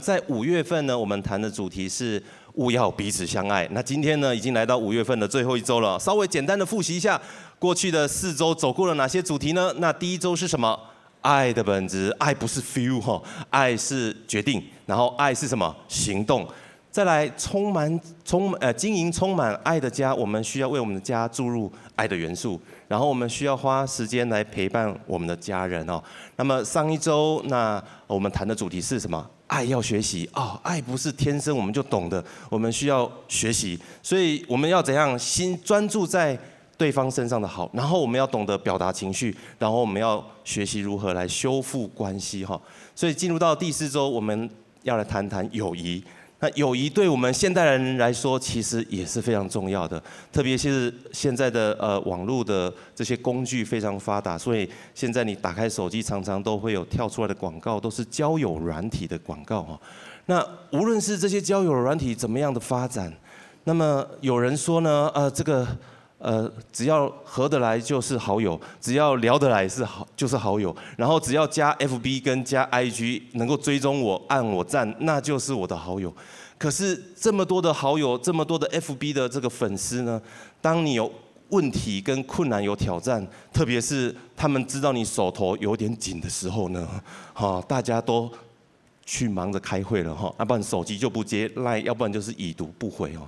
[0.00, 2.22] 在五月份呢，我们谈的主题是
[2.54, 3.66] 勿要彼此相爱。
[3.72, 7.20] 那今天呢，已经来到五月份的最后一周了，稍微简单的复习一下
[7.58, 9.72] 过去的四周走过了哪些主题呢？
[9.78, 10.78] 那第一周是什么？
[11.20, 15.74] 爱的本质，爱不是 feel 哈，爱是决定，然后爱是什么？
[15.86, 16.44] 行动。
[16.90, 26.02] 再来，充满充呃经营充满爱的家，我们需要为我们的家注入爱的元素，然后我们需要花时间来陪伴我们的家人哦。
[26.36, 29.26] 那么上一周，那我们谈的主题是什么？
[29.52, 36.38] 爱要学习啊，爱不是天生我们就懂的，我们需要学习，所以我们要怎样心专注在
[36.78, 42.58] 对方身上的好，然后我们要懂得表达情绪，然后我们要学习如何来修复关系哈。
[42.96, 44.48] 所以进入到第四周，我们
[44.84, 46.02] 要来谈谈友谊。
[46.42, 50.02] 那友谊对我们现代人来说，其实也是非常重要的。
[50.32, 59.80] 特别是现在的呃网络的这些工具非常发达，所以现在你打开手机，常常都会有跳出来的广告，都是交友软体的广告哈。
[60.26, 63.12] 那无论是这些交友软体怎么样的发展，
[63.62, 65.64] 那么有人说呢，呃，这个。
[66.24, 76.14] 呃，只要合得来就是好友，只要聊得来是好就是好友，然后只要加 FB 跟加 IG 能够追踪我按我赞，那就是我的好友。
[76.62, 80.22] 可是这么多的好友，这么多的 FB 的这个粉丝呢，
[80.60, 81.12] 当你有
[81.48, 86.88] 问题跟困难有挑战，特别是他们知道你手头有点紧的时候呢，
[87.34, 88.30] 哈，大家都
[89.04, 93.26] 去忙着开会了哈，要不然手机就不接赖，要不然就是已读不回哦。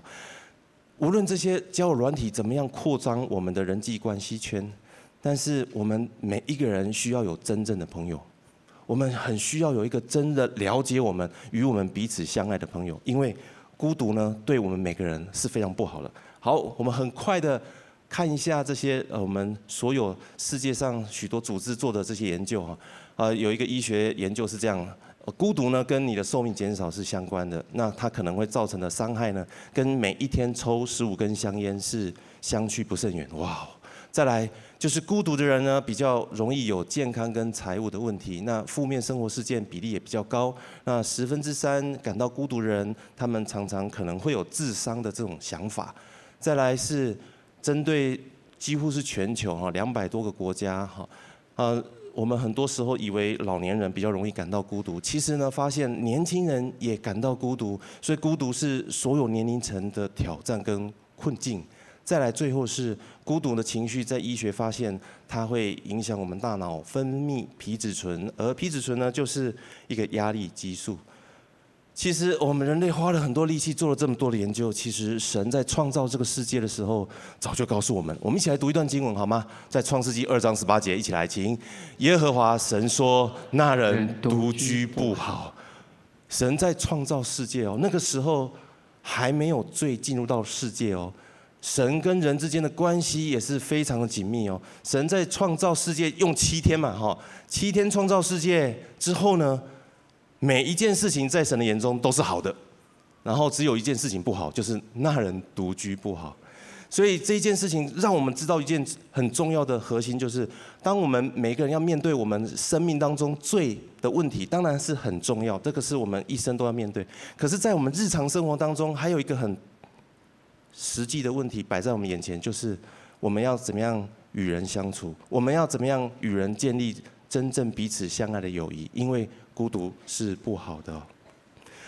[0.98, 4.72] 无论这些交友软体怎么样扩张我们的人际关系圈，
[5.20, 8.20] 但是我们每一个人需要有真正的朋友，
[8.86, 13.34] 我们很需要有一个真的了解我们、与我们彼此相爱的朋友，因为
[13.76, 16.10] 孤独呢，对我们每个人是非常不好的。
[16.40, 17.60] 好，我们很快的
[18.08, 22.78] 看一下这些呃，我们所有世界上许多组织做的这些研究哈，
[23.16, 24.86] 呃，有一个医学研究是这样。
[25.38, 27.64] 孤独呢，跟你的寿命减少是相关的。
[27.72, 33.26] 那它可能会造成的伤害呢，跟每一天抽十五根香烟是相去不甚远。
[33.32, 33.66] 哇！
[34.12, 34.48] 再来
[34.84, 38.42] 就是孤独的人呢，比较容易有健康跟财务的问题。
[38.42, 40.54] 那负面生活事件比例也比较高。
[40.84, 45.94] 那十分之三感到孤独的人，他们常常可能会有自伤的这种想法。
[46.38, 47.18] 再来是
[47.62, 48.20] 针对
[48.58, 51.08] 几乎是全球哈两百多个国家哈，
[51.56, 51.82] 呃。
[52.14, 61.64] 我们很多时候以为老年人比较容易感到孤独，其实呢，发现年轻人也感到孤独，所以孤独是所有年龄层的挑战跟困境。
[62.04, 69.54] 再来，最后是孤独的情绪，在医学发现它会影响我们大脑分泌皮质醇，而皮质醇呢，就是
[69.88, 70.98] 一个压力激素。
[71.94, 78.14] 其实我们人类花了很多力气做了这么多的研究，其实神在创造这个世界的时候，早就告诉我们。
[78.20, 79.46] 我们一起来读一段经文好吗？
[79.68, 81.56] 在创世纪二章十八节，一起来，请
[81.98, 85.54] 耶和华神说：“那人独居不好。”
[86.28, 88.50] 神在创造世界哦，那个时候
[89.00, 91.12] 还没有罪进入到世界哦。
[91.64, 94.60] 神跟人之间的关系也是非常的紧密哦。
[94.82, 99.58] 神在创造世界用七天嘛哈，七天创造世界之后呢？
[100.40, 102.54] 每一件事情在神的眼中都是好的，
[103.22, 106.36] 然后只有一件事情不好，就是那人独居不好。
[106.90, 110.46] 所以这件事情让我们知道一件很重要的核心，就是
[110.82, 117.06] 当我们每个人要面对我们生命当中最的问题，当然是很重要，这个是我们一生都要面对。
[117.38, 119.56] 可是，在我们日常生活当中，还有一个很
[120.74, 122.76] 实际的问题摆在我们眼前，就是
[123.20, 126.94] 我们要怎么样与人相处，我们要怎么样与人建立
[127.28, 129.26] 真正彼此相爱的友谊，因为。
[129.56, 131.00] 孤独是不好的，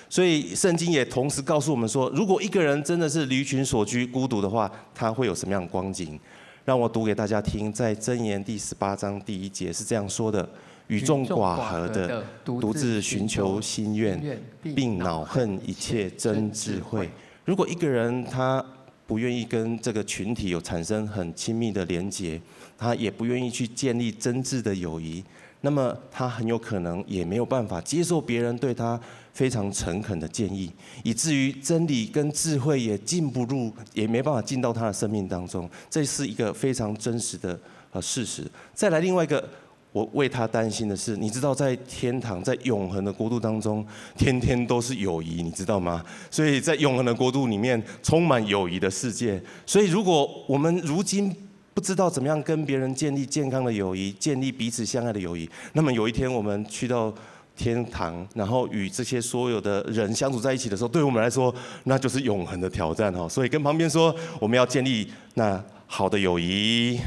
[0.09, 6.17] 所以圣经也同时告诉我们说，如果一个人真的是离群所居、孤独的话，他会有什么样的光景？
[6.65, 10.49] 让我读给大家听，在箴言第十八章第一节是这样说的：
[10.87, 17.11] 与众寡合的，独自寻求心愿，并恼恨一切真智慧。
[17.45, 18.65] 如果一个人他
[19.07, 22.41] 不愿意跟这个群体有产生很亲密的连结，
[22.77, 25.23] 他也不愿意去建立真挚的友谊。
[25.63, 29.01] 那么他很有可能也没有办法接受别人对他
[29.33, 30.71] 非常诚恳的建议，
[31.03, 35.69] 以至于真理跟智慧也进不入，也没办法进到他的生命当中。
[35.91, 37.59] 这是一个非常真实的
[37.91, 38.45] 呃事实。
[38.75, 39.49] 再来另外一个，
[39.97, 43.83] 我为他担心的是，你知道在天堂，在永恒的国度当中，
[44.15, 46.05] 天天都是友谊，你知道吗？
[46.31, 49.43] 所以在永恒的国度里面，充满友谊的世界。
[49.65, 51.35] 所以如果我们如今，
[51.73, 55.49] 不知道怎么样跟别人建立健康的友谊，建立彼此相爱的友谊。
[55.73, 57.11] 那么有一天我们去到
[57.57, 61.55] 天堂，然后与这些所有的人相处在一起的时候，对我们来说，
[61.85, 63.27] 那就是永恒的挑战哈。
[63.27, 67.01] 所以跟旁边说，我们要建立那好的友谊。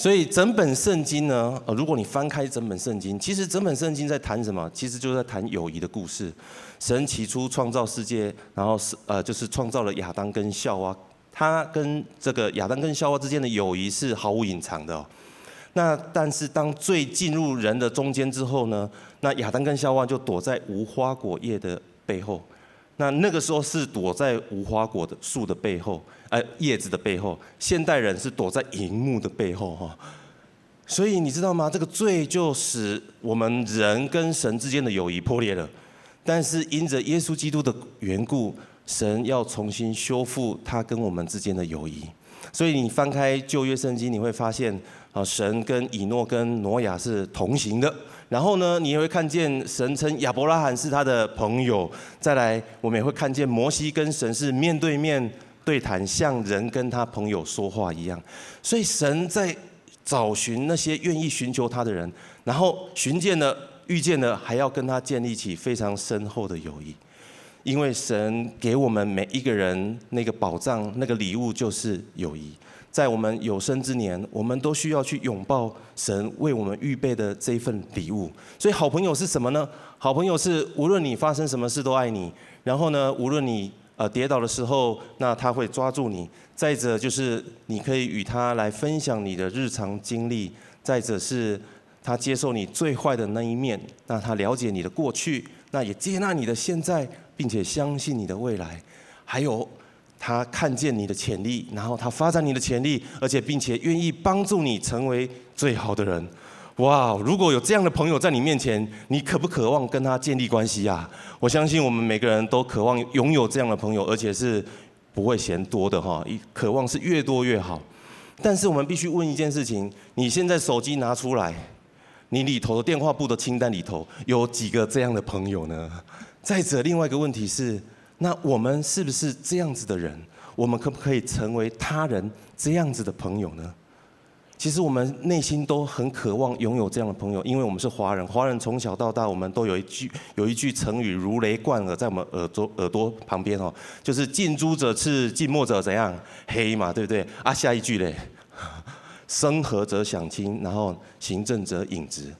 [0.00, 4.66] 所以整本圣经呢，呃，如果你翻开整本圣经，其实整本圣经在谈什么？
[4.72, 6.32] 其实就是在谈友谊的故事。
[6.78, 10.96] 神起初创造世界，然后是呃，就是创造了亚当跟夏娃，
[11.30, 15.04] 他跟这个亚当跟夏娃之间的友谊是毫无隐藏的哦。
[15.74, 18.88] 那但是当罪进入人的中间之后呢，
[19.20, 22.42] 那亚当跟夏娃就躲在无花果叶的背后。
[23.00, 26.04] 那那个时候是躲在无花果的树的背后。
[26.28, 29.98] 哎，叶子的背后，现代人是躲在荧幕的背后哈，
[30.86, 31.68] 所以你知道吗？
[31.68, 35.68] 这个罪就使我们人跟神之间的友谊破裂了。
[36.22, 38.54] 但是因着耶稣基督的缘故，
[38.86, 42.04] 神要重新修复他跟我们之间的友谊。
[42.52, 44.72] 所以你翻开旧约圣经，你会发现
[45.10, 47.92] 啊，神跟以诺跟挪亚是同行的。
[48.30, 51.90] 然后呢，你也会看见神称亚伯拉罕是他的朋友。
[52.18, 55.30] 再来，我们也会看见摩西跟神是面对面。
[55.62, 58.20] 对谈像人跟他朋友说话一样，
[58.62, 59.54] 所以神在
[60.04, 62.10] 找寻那些愿意寻求他的人，
[62.42, 63.56] 然后寻见了、
[63.86, 66.94] 遇见了，还要跟他建立起非常深厚的友谊。
[67.62, 72.52] 因为神给我们每一个人那个宝藏、那个礼物就是友谊。
[72.90, 78.30] 在我们有生之年，我们都需要去拥抱神为我们预备的这一份礼物。
[78.58, 79.68] 所以，好朋友是什么呢？
[79.98, 82.32] 好朋友是无论你发生什么事都爱你，
[82.64, 83.70] 然后呢，无论你。
[83.96, 86.26] 呃，跌倒的时候，那他会抓住你。
[86.56, 90.50] 再者就是，你可以与他来分享你的日常经历。
[90.82, 91.60] 再者是，
[92.02, 97.06] 他接受你最坏的那一面，那他了解你的过去，那也接纳你的现在，
[97.36, 98.82] 并且相信你的未来。
[99.26, 99.68] 还有，
[100.22, 106.28] 他看见你的潜力，然后他发展你的潜力，而且并且愿意帮助你成为最好的人。
[106.76, 107.14] 哇！
[107.24, 111.08] 如果有这样的朋友在你面前，你渴不渴望跟他建立关系呀？
[111.38, 114.64] 我相信我们每个人都渴望拥有这样的朋友，而且是
[115.12, 116.22] 不会嫌多的哈。
[116.26, 117.80] 一渴望是越多越好。
[118.42, 121.54] 但是我们必须问一件事情：你现在手机拿出来，
[122.30, 125.90] 你里头的电话簿的清单里头有几个这样的朋友呢？
[126.42, 127.78] 再者，另外一个问题是：
[128.22, 130.20] 那我们是不是这样子的人？
[130.54, 133.74] 我们可不可以成为他人这样子的朋友呢？
[134.58, 138.26] 其实我们内心都很渴望拥有这样的朋友，因为我们是华人。
[138.26, 143.72] 华人从小到大，我们都有一句有一句成语如雷贯耳，在我们耳朵耳朵旁边哦，
[144.02, 146.14] 就是近朱者赤，近墨者怎样
[146.48, 147.26] 黑嘛，对不对？
[147.42, 148.14] 啊，下一句嘞，
[149.26, 152.30] 生和者享清，然后行正者隐直。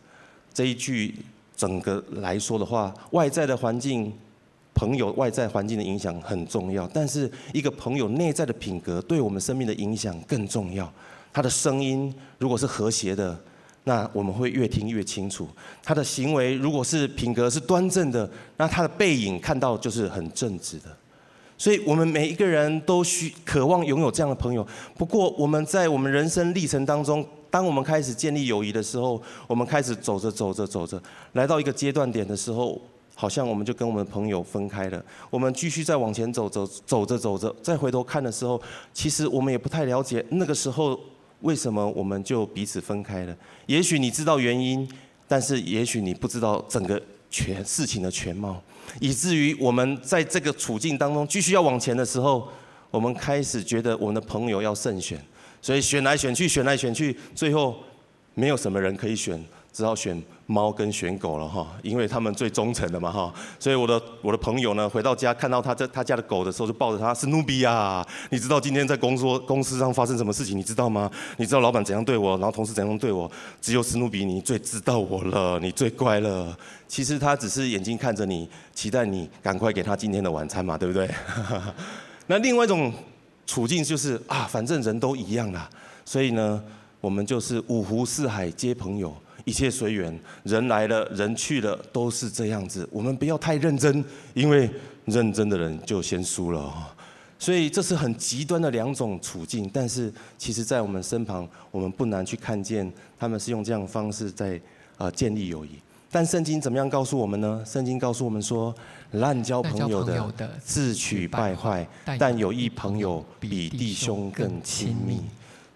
[0.53, 1.15] 这一句
[1.57, 4.13] 整个来说的话，外在的环境，
[4.75, 10.91] 朋友外在环境的影响很重要，但是一个朋友内在的品格，对我们生命的影响更重要。
[11.33, 13.39] 他的声音如果是和谐的，
[13.85, 15.45] 那我们会越听越清楚；
[15.83, 20.85] 他的行为如果是品格是端正的，那他的背影看到就是很正直的。
[21.57, 24.67] 所以，我们每一个人都需渴望拥有这样的朋友。
[24.97, 30.99] 不过，我们在我们人生历程当中，当我们开始建立友谊的时候，我们开始走着走着走着，
[31.35, 32.81] 来到一个阶段点的时候，
[33.21, 35.05] 好像我们就跟我们朋友分开了。
[35.29, 38.59] 我们继续再往前走走走着走着，再回头看的时候，
[38.95, 40.99] 其实我们也不太了解那个时候。
[41.43, 43.35] 为什么我们就彼此分开了？
[43.65, 44.87] 也许你知道原因，
[45.27, 47.01] 但是也许你不知道整个
[47.31, 48.63] 全事情的全貌，
[49.01, 52.47] 以至于我们在这个处境当中继续要往前的时候，
[52.91, 55.19] 我们开始觉得我们的朋友要慎选，
[55.63, 57.75] 所以选来选去，选来选去，最后
[58.35, 60.23] 没有什么人可以选，只好选。
[60.53, 70.59] 猫跟选狗了哈，因为他们最忠诚的嘛哈，所以我的我的朋友呢，回到家看到他在他家的狗的时候，就抱着他，史努比啊，你知道今天在公说公司上发生什么事情？
[70.59, 71.09] 你知道吗？
[71.37, 73.31] 你知道老板怎样对我，然后同事怎样对我？
[73.61, 76.59] 只有史努比你最知道我了，你最乖了。
[76.89, 81.09] 其实他只是眼睛看着你，期待你赶快给他今天的晚餐嘛，对不对？
[82.27, 82.93] 那另外一种
[83.47, 85.71] 处境就是啊，反正人都一样啦，
[86.05, 86.61] 所以呢，
[87.01, 89.15] 我们就是五湖四海皆朋友。
[89.51, 92.89] 一切随缘，人来了，人去了，都是这样子。
[92.93, 94.71] 我们不要太认真，因为
[95.07, 96.73] 认真的人就先输了。
[97.37, 99.69] 所以这是很极端的两种处境。
[99.73, 102.89] 但是其实，在我们身旁，我们不难去看见，
[103.19, 104.61] 他们是用这样的方式在
[104.97, 105.71] 啊建立友谊。
[106.13, 107.61] 但圣经怎么样告诉我们呢？
[107.67, 108.73] 圣经告诉我们说，
[109.11, 111.85] 滥交朋友的自取败坏，
[112.21, 115.21] 但有益朋友比弟兄更亲密。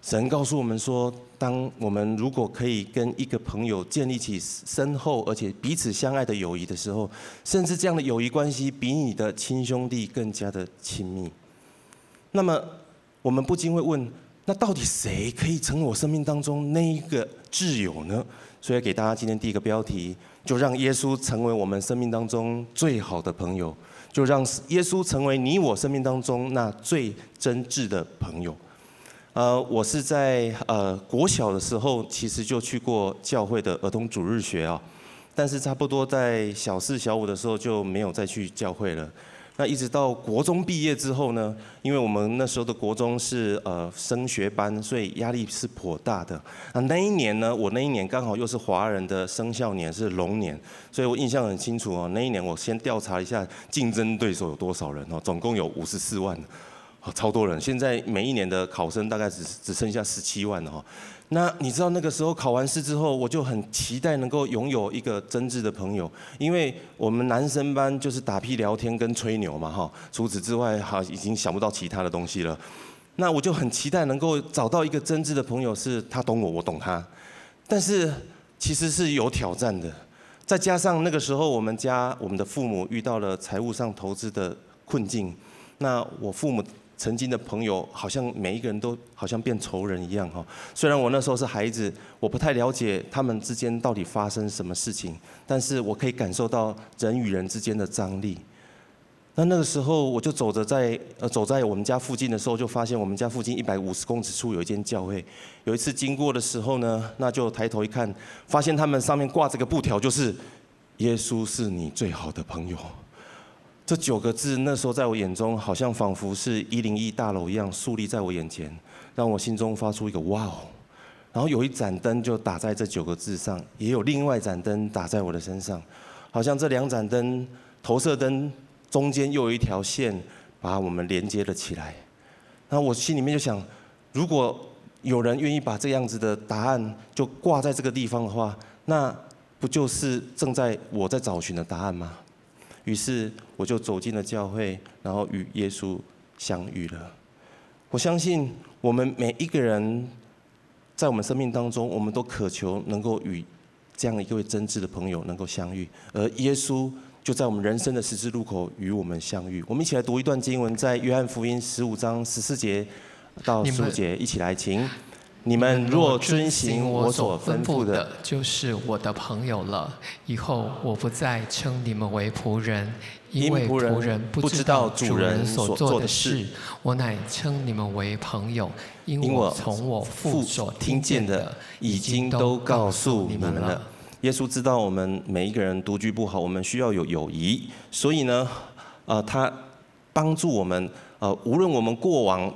[0.01, 7.09] 神告诉我们说，当我们如果可以跟一个朋友建立起深厚而且彼此相爱的友谊的时候，
[7.43, 11.29] 甚至这样的友谊关系比你的亲兄弟更加的亲密。
[12.31, 12.61] 那么，
[13.21, 14.11] 我们不禁会问：
[14.45, 18.25] 那到底谁可以成为我生命当中那一个挚友呢？
[18.61, 23.75] 所以给大家今天第一个标题，就让耶稣成为我们生命当中最好的朋友，
[24.11, 28.55] 就让耶稣成为你我生命当中那最真挚的朋友。
[29.35, 34.81] 呃，我是在呃国小的时候，其实就去过教会的儿童主日学啊，
[35.35, 39.11] 但是差不多在小四、小五的时候就没有再去教会了。
[39.57, 46.41] 那一直到国中毕业之后呢，因为我们那时候的国中是呃升学班，所以压力是颇大的。
[46.73, 50.57] 那那一年呢，我那一年刚好又是华人的生肖年，是龙年，
[50.93, 52.09] 所以我印象很清楚哦。
[52.13, 56.37] 那一年我先调查一下竞争对手有多少人哦，总共有五十四万，
[57.13, 57.59] 超多人。
[57.59, 60.83] 现在每一年的考生大概只只剩下十七万了哦。
[61.29, 72.55] 那你知道那个时候考完试之后，我就很期待能够拥有一个真挚的朋友，因为我们男生班就是打屁聊天跟吹牛嘛哈，除此之外哈已经想不到其他的东西了。
[73.15, 77.03] 那我就很期待能够找到一个真挚的朋友，是他懂我，我懂他。
[77.67, 78.13] 但是
[78.59, 79.91] 其实是有挑战的，
[80.45, 85.35] 再加上那个时候我们家我们的父母遇到了财务上投资的困境，
[85.79, 86.63] 那我父母。
[86.97, 90.45] 曾经的朋友，好像每一个人都好像变仇人一样哈。
[90.73, 98.37] 虽然我那时候是孩子，我不太了解他们之间到底发生什么事情，但是我可以感受到人与人之间的张力。
[99.37, 105.25] 那那个时候，我就走着在呃走在我们家附近的时候，就发现我们家附近一百五十公尺处有一间教会。
[105.65, 108.15] 有一次经过的时候呢，那就抬头一看，
[108.47, 110.33] 发现他们上面挂着个布条，就是
[110.99, 112.77] “耶稣是你最好的朋友”。
[113.85, 118.75] 这九个字那时候在我眼中，好像仿佛是一零一大楼一样树立在我眼前，
[119.13, 120.53] 让我心中发出一个哇哦！
[121.31, 125.79] 然后有一盏灯就打在这九个字上，也有另外一盏灯打在我的身上，
[126.31, 127.47] 好像这两盏灯
[127.83, 128.51] 投射灯
[128.89, 130.19] 中间又有一条线
[130.59, 131.93] 把我们连接了起来。
[132.69, 133.61] 那我心里面就想，
[134.13, 134.59] 如果
[135.03, 139.15] 有人愿意把这样子的答案就挂在这个地方的话，那
[139.59, 142.13] 不就是正在我在找寻的答案吗？
[142.85, 145.99] 于是我就走进了教会，然后与耶稣
[146.37, 147.11] 相遇了。
[147.91, 148.51] 我相信
[148.81, 150.07] 我们每一个人，
[150.95, 153.43] 在我们生命当中，我们都渴求能够与
[153.97, 156.91] 这样一位真挚的朋友能够相遇，而耶稣
[157.23, 159.63] 就在我们人生的十字路口与我们相遇。
[159.67, 162.85] 我们一起来读一段经文，在约翰福音十五章十四节
[163.43, 164.87] 到十五节，一起来，请。
[165.47, 169.93] 你们若遵行我所吩咐的，就是我的朋友了。
[170.25, 172.91] 以后我不再称你们为仆人，
[173.29, 176.47] 因为仆人不知道主人所做的事。
[176.81, 178.71] 我乃称你们为朋友，
[179.05, 183.79] 因我从我父所听见的，已经都告诉你们了。
[184.21, 188.49] 耶稣知道我们每一个人独居不好，我们需要有友谊，所以呢，
[189.05, 189.53] 呃，他
[190.11, 192.51] 帮助我们，呃，无论我们过往。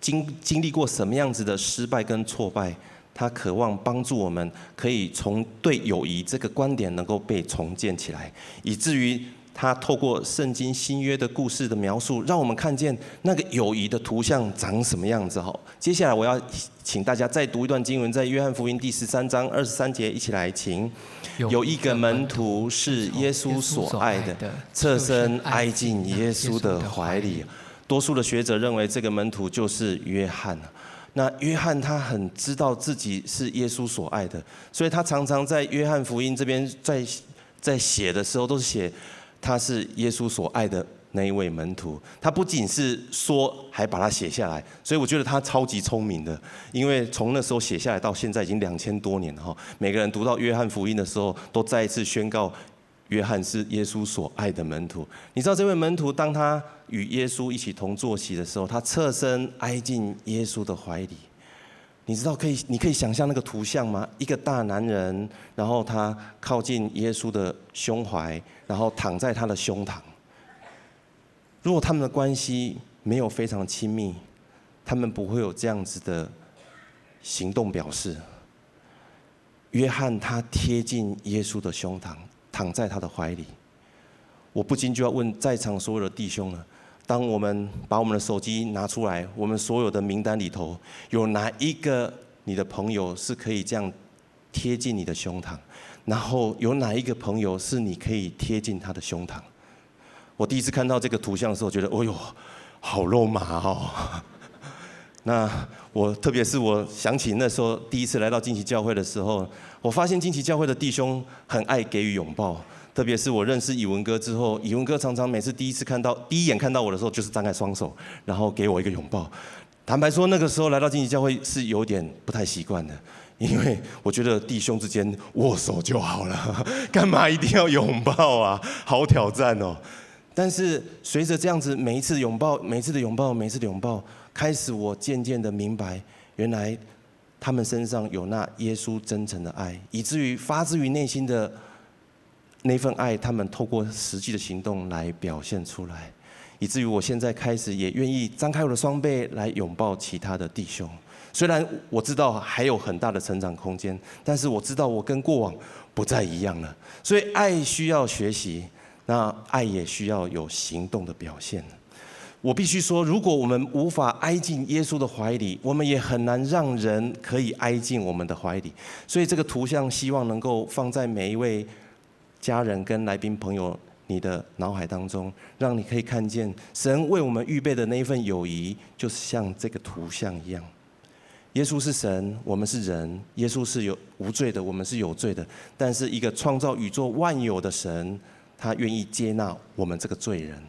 [0.00, 2.74] 经经历过什么样子的失败跟挫败，
[3.14, 9.20] 他渴望帮助我们，可以从对友谊这个观点能够被重建起来，以至于
[9.54, 15.40] 他透过圣经新约的故事的描述，让我们看见那个友谊的图像长什么样子。
[15.40, 16.38] 好，接下来我要
[16.84, 20.90] 请大家再读一段经文，在约翰福音第十三章二十三节，一起来，请。
[21.38, 24.34] 有一个门徒是耶稣所爱的，
[24.72, 27.44] 侧身挨进耶稣的怀里。
[27.86, 30.58] 多数的学者认为这个门徒就是约翰。
[31.14, 37.02] 那约翰他很知道自己是耶稣所爱的，所以他常常在约翰福音这边在
[37.58, 38.92] 在写的时候都是写
[39.40, 41.98] 他是耶稣所爱的那一位门徒。
[42.20, 44.62] 他不仅是说，还把它写下来。
[44.84, 46.38] 所以我觉得他超级聪明的，
[46.72, 49.56] 因为从那时候写下来到现在已经两千多年了哈。
[49.78, 52.52] 每个人读到约翰福音的时候，都再一次宣告。
[53.08, 55.06] 约翰是耶稣所爱的门徒。
[55.34, 61.16] 你知道这位门徒，当他与耶稣一起同坐席的时候，他侧身挨进耶稣的怀里。
[62.08, 64.08] 你知道可以，你可以想象那个图像吗？
[64.18, 69.96] 一个大男人，然后他靠近耶稣的胸怀，然后躺在他的胸膛。
[71.62, 74.14] 如果他们的关系没有非常亲密，
[74.84, 76.30] 他们不会有这样子的
[77.22, 78.16] 行动表示。
[79.72, 82.16] 约翰他贴近耶稣的胸膛。
[82.56, 83.44] 躺在他的怀里，
[84.54, 86.66] 我不禁就要问在场所有的弟兄了：
[87.06, 90.74] 当我们把我们的手机拿出来，我们所有的名单里头，
[91.10, 92.10] 有哪一个
[92.44, 93.92] 你的朋友是可以这样
[94.50, 95.54] 贴近你的胸膛？
[96.06, 99.34] 然后有哪一个朋友是你可以贴近他的胸膛？
[100.38, 102.14] 我第一次看到这个图像的时候，觉得，哦哟，
[102.80, 103.90] 好肉麻哦。
[105.26, 105.50] 那
[105.92, 109.46] 我特别是我想起那时候第一次来到惊奇教会的时候。
[109.82, 112.60] 我发现惊奇教会的弟兄很爱给予拥抱，
[112.92, 119.30] 特别是我认识以文哥之后，以文哥常常每次第一次看到、第一眼看到我的时候，就是张开双手，然后给我一个拥抱。
[119.84, 122.94] 坦白说，那个时候来到惊奇教会是有点不太习惯的，
[123.38, 128.60] 因为我觉得弟兄之间握手就好了， 干嘛一定要拥抱啊？
[128.84, 129.76] 好挑战哦！
[130.34, 134.02] 但是随着这样子每一次拥抱、每一次的拥抱、每一次的拥抱，
[134.36, 135.98] 开始我渐渐的明白，
[136.36, 136.76] 原来
[137.40, 141.50] 他们身上有那耶稣真诚的爱，以至于发自于内心的
[142.60, 146.12] 那份爱，他们透过实际的行动来表现出来，
[146.58, 150.86] 以至于我现在开始也愿意张开我的双臂来拥抱其他的弟兄。
[151.32, 155.54] 虽然我知道还有很大的成长空间，但是我知道我跟过往
[155.94, 156.76] 不再一样了。
[157.02, 158.66] 所以爱需要学习，
[159.06, 161.64] 那爱也需要有行动的表现。
[162.42, 168.72] 我必须说，如果我们无法挨进耶稣的怀里，我们也很难让人可以挨进我们的怀里。
[169.06, 171.66] 所以这个图像希望能够放在每一位
[172.40, 173.76] 家人跟来宾朋友
[174.06, 180.62] 你的脑海当中，让你可以看见神为我们预备的那一份友谊，就是像这个图像一样。
[181.54, 183.18] 耶稣是神，我们是人。
[183.36, 185.44] 耶稣是有无罪的，我们是有罪的。
[185.76, 188.20] 但是一个创造宇宙万有的神，
[188.56, 190.62] 他愿意接纳我们这个罪人，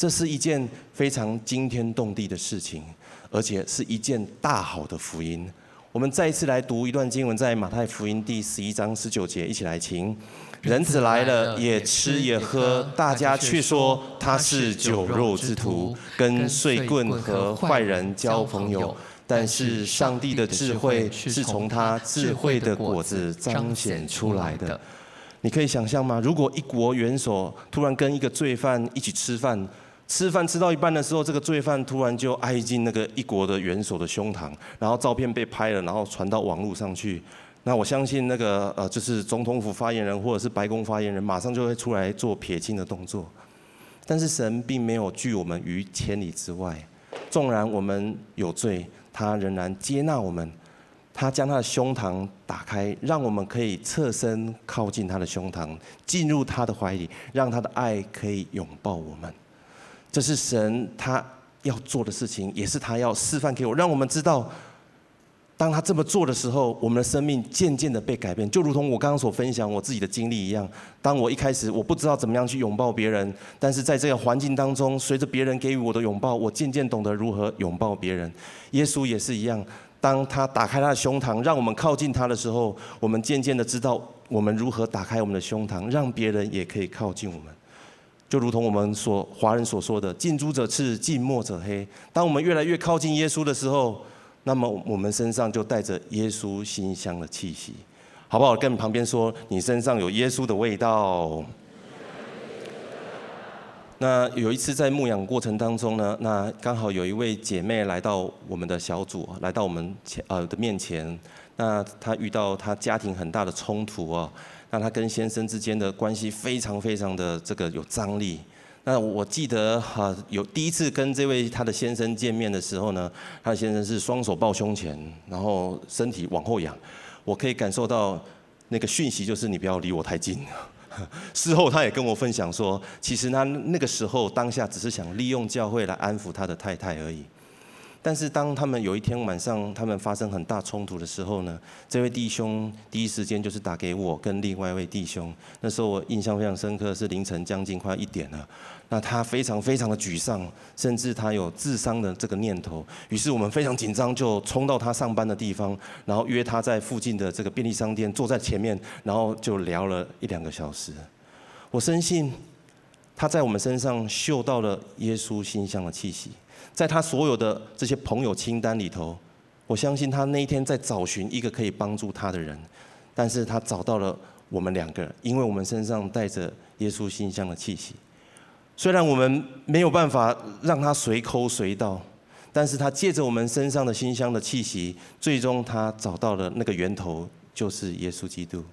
[0.00, 2.82] 这是一件非常惊天动地的事情，
[3.30, 5.46] 而且是一件大好的福音。
[5.92, 10.16] 我们再一次来读一段经文，在马太福音第十一章十九节，一起来听。
[10.62, 18.96] 人子来了，也吃也喝，大家却说他是酒肉之徒，跟碎棍和坏人交朋友。
[19.26, 24.80] 但是上帝的智慧是从他智慧的果子彰显出来的。
[25.42, 26.18] 你可以想象吗？
[26.24, 29.68] 如果一国元首突然跟一个罪犯一起吃饭，
[30.10, 37.22] 吃饭吃到一半的时候，这个罪犯突然就挨进那个一国的元首的胸膛，然后照片被拍了，然后传到网络上去，
[37.62, 43.24] 那我相信那个呃，就是总统府发言人或者是白宫发言人，马上就会出来做撇清的动作。
[44.04, 46.76] 但是神并没有拒我们于千里之外，
[47.30, 48.84] 纵然我们有罪。
[49.12, 50.50] 他仍然接纳我们，
[51.14, 59.32] 他将他的胸膛打开，让我们可以侧身靠近他的胸膛，进入他的怀里，让他的爱可以拥抱我们。
[60.10, 61.24] 这是神他
[61.62, 64.50] 要做的事情，也是他要示范给我，让我们知道。
[65.56, 70.66] 当他这么做的时候，我们的生命渐渐的被改变，就如同我刚刚所分享我自己的经历一样。
[71.02, 78.32] 当我一开始我不知道怎么样去拥抱别人，但是在这个环境当中，随着别人给予我的拥抱，我渐渐懂得如何拥抱别人。
[78.70, 79.62] 耶稣也是一样，
[80.00, 87.54] 当他打开他的胸膛，让我们靠近他的时候，我们渐渐的知道我们如何打开我们的胸膛，让别人也可以靠近我们。
[88.30, 91.86] 就如同我们所华人所说的“近朱者赤，近墨者黑”。
[92.14, 94.00] 当我们越来越靠近耶稣的时候，
[94.44, 97.74] 那么我们身上就带着耶稣馨香的气息，
[98.28, 98.54] 好不好？
[98.54, 101.44] 跟旁边说，你身上有耶稣的味道。
[103.98, 111.18] 那有一次在牧养过程当中呢，那刚好有一位姐妹来到我们的小组，来到我们前呃的面前。
[111.56, 114.30] 那她遇到她家庭很大的冲突哦，
[114.70, 118.40] 那他跟先生之间的关系非常非常的这个有张力。
[118.84, 123.10] 那我记得哈，有第一次跟这位他的先生见面的时候呢，
[123.42, 126.76] 他的先生是双手抱胸前，然后身体往后仰，
[127.24, 128.18] 我可以感受到
[128.68, 130.38] 那个讯息就是你不要离我太近。
[131.34, 137.24] 事后他也跟我分享说，其实他那个时候当下只是想利用教会来安抚他的太太而已。
[138.02, 145.30] 但是当他们有一天晚上，他们发生很大冲突的时候呢，这位弟兄第一时间就是打给我跟另外一位弟兄。
[145.60, 148.48] 那时候我印象非常深刻，是凌晨将近快一点了。
[148.88, 152.84] 那他非常非常的沮丧，甚至他有自伤的这个念头。
[153.10, 160.92] 于是我们非常紧张，就冲到他上班的地方，然后约他在附近的这个便利商店坐在前面，然后就聊了一两个小时。
[161.70, 162.32] 我深信
[163.14, 166.30] 他在我们身上嗅到了耶稣馨香的气息。
[166.74, 169.18] 在他所有的这些朋友清单里头，
[169.66, 172.58] 我相信他那一天在找寻一个可以帮助他的人，
[173.14, 177.94] 但是他找到了我们两个，因为我们身上带着耶稣馨香的气息。
[178.76, 182.00] 虽然我们没有办法让他随口随到，
[182.50, 188.64] 但是他借着我们身上的馨香的气息，最终他找到了那个源头，就是耶稣基督，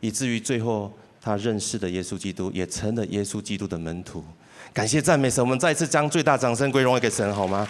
[0.00, 4.22] 以至于最后他认识了耶稣基督，也成了耶稣基督的门徒。
[4.76, 7.66] 感谢赞美神，我们再次将最大掌声归荣给神，好吗？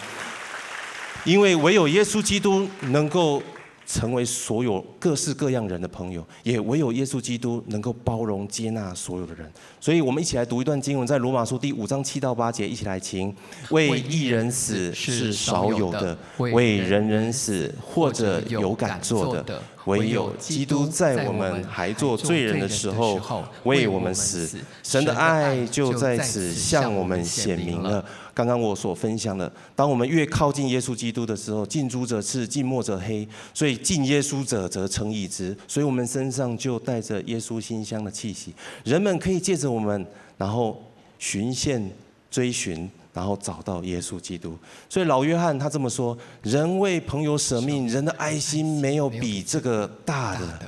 [1.23, 3.41] 因为唯有耶稣基督能够
[3.87, 9.49] 成为所有各式各样人的朋友，也唯有耶稣基督能够包容接纳所有的人。
[9.79, 13.33] 所以我们一起来读一段经文，在罗马书第五章七到八节，一起来听：
[13.69, 19.61] 为一人死是少有的，为人人死或者有敢做的。
[19.85, 23.17] 唯有基督在我们还做罪人的时候
[23.63, 28.03] 为我们死，神的爱就在此向我们显明了。
[28.37, 35.57] 刚刚我所分享的，当我们越靠近耶稣基督的时候，近朱者赤，近墨者黑，所以近耶稣者则成义之。
[35.67, 40.05] 所以我们身上就带着耶稣馨香的气息，人们可以借着我们，
[40.37, 40.79] 然后
[41.17, 41.89] 循线
[42.29, 42.87] 追寻。
[43.13, 44.55] 然后找到耶稣基督。
[44.87, 50.59] 所以老约翰他这么说：人为朋友舍命，人的爱心没有比这个大的。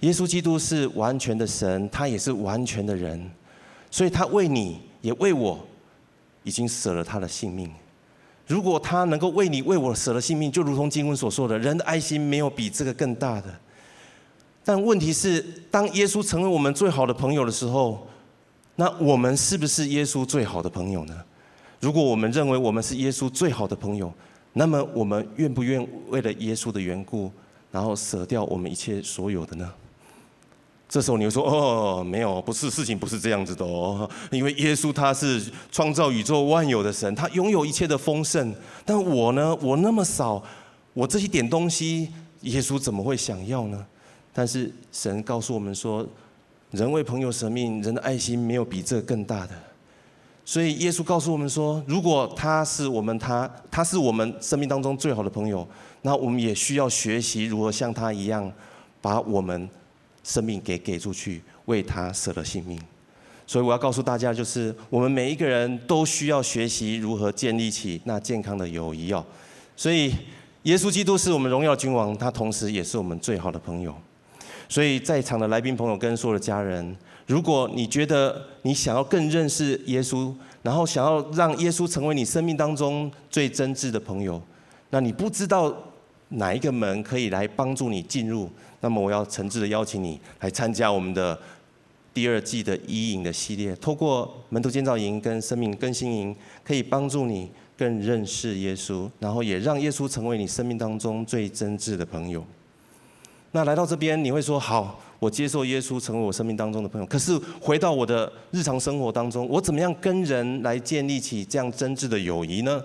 [0.00, 3.30] 耶稣基督是完全的神，他也是完全的人，
[3.90, 5.58] 所以他为你也为我，
[6.44, 7.68] 已经舍了他的性命。
[8.46, 13.52] 如果他能够为你为我舍了性命，就如同经文所说的，人的爱心没有比这个更大的。
[14.62, 18.06] 但问题是，当耶稣成为我们最好的朋友的时候，
[18.76, 21.24] 那我们是不是耶稣最好的朋友呢？
[21.80, 24.12] 如果我们认为我们是耶稣最好的朋友，
[24.52, 27.30] 那么我们愿不愿为了耶稣的缘故，
[27.70, 29.72] 然后舍掉我们一切所有的呢？
[30.86, 34.08] 这时候你会说：“哦，没有，不是，事情不是这样子的哦。
[34.30, 35.42] 因为耶稣他是
[35.72, 38.54] 创造宇宙万有的神，他拥有一切的丰盛。
[38.84, 40.40] 但我呢，我那么少，
[40.92, 43.84] 我这一点东西，耶稣怎么会想要呢？
[44.32, 46.06] 但是神告诉我们说，
[46.70, 49.54] 人为朋友舍命，人的爱心没有比这更大的。
[50.44, 55.66] 所以耶稣告诉我们说，如果他是我们他，他是我们生命当中最好的朋友，
[56.02, 58.52] 那我们也需要学习如何像他一样，
[59.00, 59.68] 把我们。”
[60.24, 62.80] 生命给给出去，为他舍了性命，
[63.46, 69.24] 所以我要告诉大家，就是我们每一个人都需要学习如何建立起那健康的友谊哦。
[69.76, 70.12] 所以，
[70.62, 73.94] 耶稣基督是我们荣耀君王，他同时也是我们最好的朋友。
[74.66, 80.32] 所以在场的来宾朋友跟所有的家人，如果你觉得你想要更认识耶稣，
[80.62, 84.40] 然后想要让耶稣成为你生命当中最真挚的朋友，
[84.88, 85.70] 那你不知道
[86.30, 88.48] 哪一个门可以来帮助你进入。
[88.84, 91.38] 那么我要诚挚的邀请你来参加我们的
[92.12, 102.44] 第二季的医营的系列，透过门徒建造营跟生命更新营，可以帮助你更认识耶稣，然后也让耶稣成为你生命当中最真挚的朋友。
[103.52, 107.06] 那来到这边，你会说：好，我接受耶稣成为我生命当中的朋友。
[107.06, 112.82] 可是回到我的日常生活当中，我怎么样跟人来建立起这样真挚的友谊呢？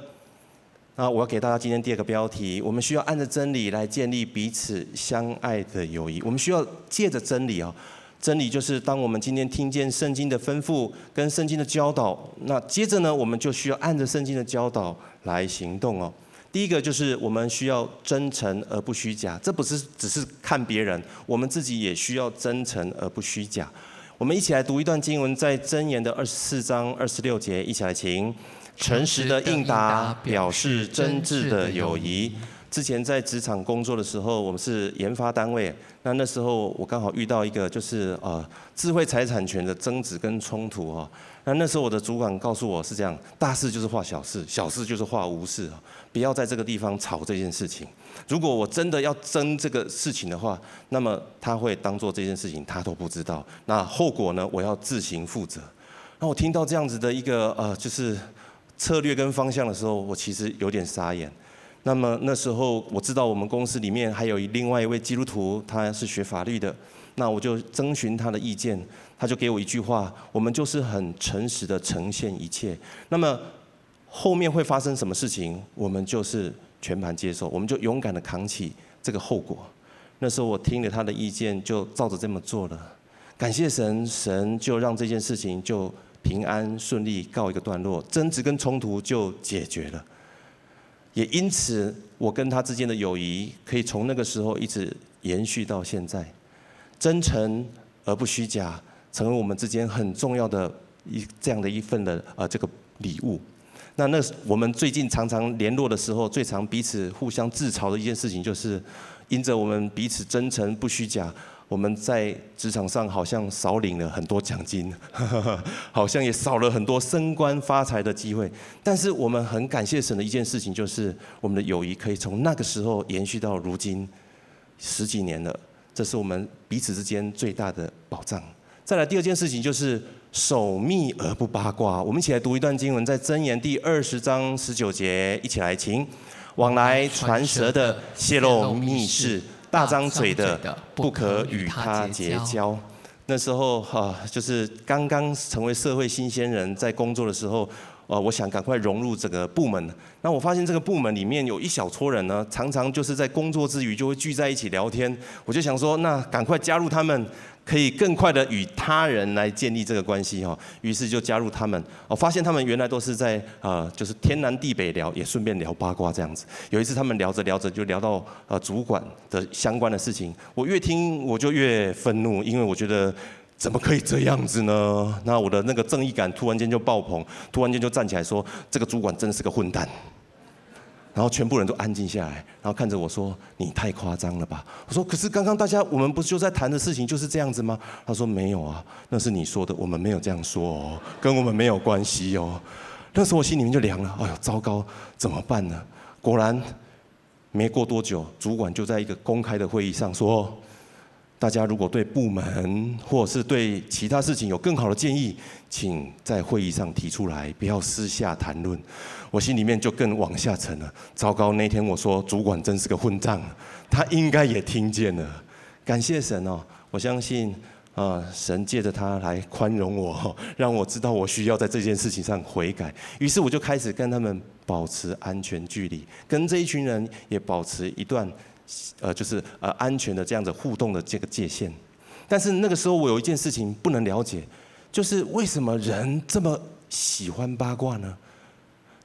[0.99, 6.21] 那我要给大家今天第二个标题：我们需要按着真理来建立彼此相爱的友谊。
[6.23, 7.73] 我们需要借着真理啊，
[8.19, 16.13] 真理就是当我们今天听见圣经的吩咐跟圣经的教导，那接着呢，我们就需要按着圣经的教导来行动哦。
[16.51, 23.71] 第一个就是我们需要真诚而不虚假，这不是只是看别人，我们自己也需要真诚而不虚假。
[24.17, 28.35] 我们一起来读一段经文，在箴言的二十四章二十六节，一起来请。
[28.79, 32.31] 诚实的应答表示真挚的友谊。
[32.71, 35.73] 之前在职场工作的时候，我们是研发单位。
[36.03, 41.09] 那那时候我刚好遇到一个就是呃智慧财产权的争执跟冲突哦。
[41.43, 45.69] 那那时候我的主管告诉我是这样：大事就是化小事，小事就是化无事，
[46.13, 47.87] 不要在这个地方吵这件事情。
[48.27, 50.57] 如果我真的要争这个事情的话，
[50.89, 53.43] 那么他会当做这件事情他都不知道。
[53.65, 55.59] 那后果呢，我要自行负责。
[56.19, 58.15] 那我听到这样子的一个呃就是。
[58.79, 61.29] 策略跟方向的时候，我其实有点傻眼。
[61.83, 66.73] 那么那时候我知道我们公司里面还有另外一位基督徒，他是学法律的，
[67.15, 68.81] 那我就征询他的意见，
[69.17, 72.77] 他就给我一句话：我们就是很诚实的呈现一切。
[73.09, 73.39] 那么
[74.07, 78.71] 后面会发生什么事情，我们就是全盘接受，我们就勇敢的扛起
[79.03, 79.65] 这个后果。
[80.19, 82.95] 那时候我听了他的意见，就照着这么做了。
[83.37, 85.93] 感谢神，神就让这件事情就。
[86.21, 90.03] 平安顺利告一个段落，争执跟冲突就解决了。
[91.13, 96.25] 也因此，我跟他之间的友谊可以从那个时候一直延续到现在。
[96.99, 97.65] 真诚
[98.05, 100.71] 而不虚假，成为我们之间很重要的
[101.09, 103.39] 一这样的一份的呃这个礼物。
[103.95, 108.81] 那那我们最近常常联络的时候，最常彼此互相自嘲的一件事情，就是
[109.29, 111.33] 因着我们彼此真诚不虚假。
[111.69, 114.91] 我们在职场上好像少领了很多奖金，
[115.93, 118.51] 好像也少了很多升官发财的机会。
[118.83, 124.09] 但是我们很感谢神的一件事情，就是我们的友谊可以从那个时候延续到如今
[124.79, 125.57] 十几年了。
[125.93, 128.41] 这是我们彼此之间最大的保障。
[128.83, 130.01] 再来第二件事情就是
[130.31, 132.01] 守密而不八卦。
[132.01, 136.07] 我们一起来读一段经文，在箴言第二十章十九节，一起来请。
[136.55, 139.39] 往来传舌的泄露密事。
[139.71, 142.77] 大张嘴的不可与他结交。
[143.27, 147.69] 那时候哈，就是刚刚成为社会新鲜人，在工作的时候，
[148.09, 149.93] 呃，我想赶快融入这个部门。
[150.23, 155.15] 那我发现这个部门里面有一小撮人呢，常常就是在工作之余就会聚在一起聊天。
[155.45, 157.23] 我就想说，那赶快加入他们。
[157.65, 161.83] 可以更快的与他人来建立这个关系哈，于是就加入他们。
[162.07, 166.47] 我发现他们原来都是在呃，就是天南地北聊，也顺便聊八卦这样子。
[166.71, 173.13] 有一次他们聊着聊着就聊到呃主管的相关的事情，我越听我就越愤怒，因为我觉得
[173.59, 175.21] 怎么可以这样子呢？
[175.25, 179.87] 那我的那个正义感突然间就爆棚，突然间就站起来说：“这个主管真是个混蛋。”
[181.13, 192.61] 然后全部人都安静下来，然后看着我说：“你太夸张了吧？”我说：“可是刚刚大家我们不是就在谈的事情就是这样子吗？”他说：“没有啊，那是你说的，我们没有这样说哦，跟我们没有关系哦。”
[193.13, 194.85] 那时候我心里面就凉了，哎呦，糟糕，
[195.17, 195.83] 怎么办呢？
[196.21, 196.61] 果然，
[197.51, 200.57] 没过多久，主管就在一个公开的会议上说。
[201.39, 205.35] 大家如果对部门或者是对其他事情有更好的建议，
[205.69, 208.77] 请在会议上提出来，不要私下谈论。
[209.31, 210.93] 我心里面就更往下沉了。
[211.15, 213.41] 糟糕，那天我说主管真是个混账，
[213.89, 215.43] 他应该也听见了。
[215.85, 217.55] 感谢神哦，我相信
[217.95, 222.93] 啊，神借着他来宽容我，让我知道我需要在这件事情上悔改。
[223.19, 228.29] 于是我就开始跟他们保持安全距离，跟这一群人也保持一段。
[228.99, 231.73] 呃，就是呃安全的这样子互动的这个界限，
[232.27, 234.43] 但是那个时候我有一件事情不能了解，
[234.91, 238.17] 就是为什么人这么喜欢八卦呢？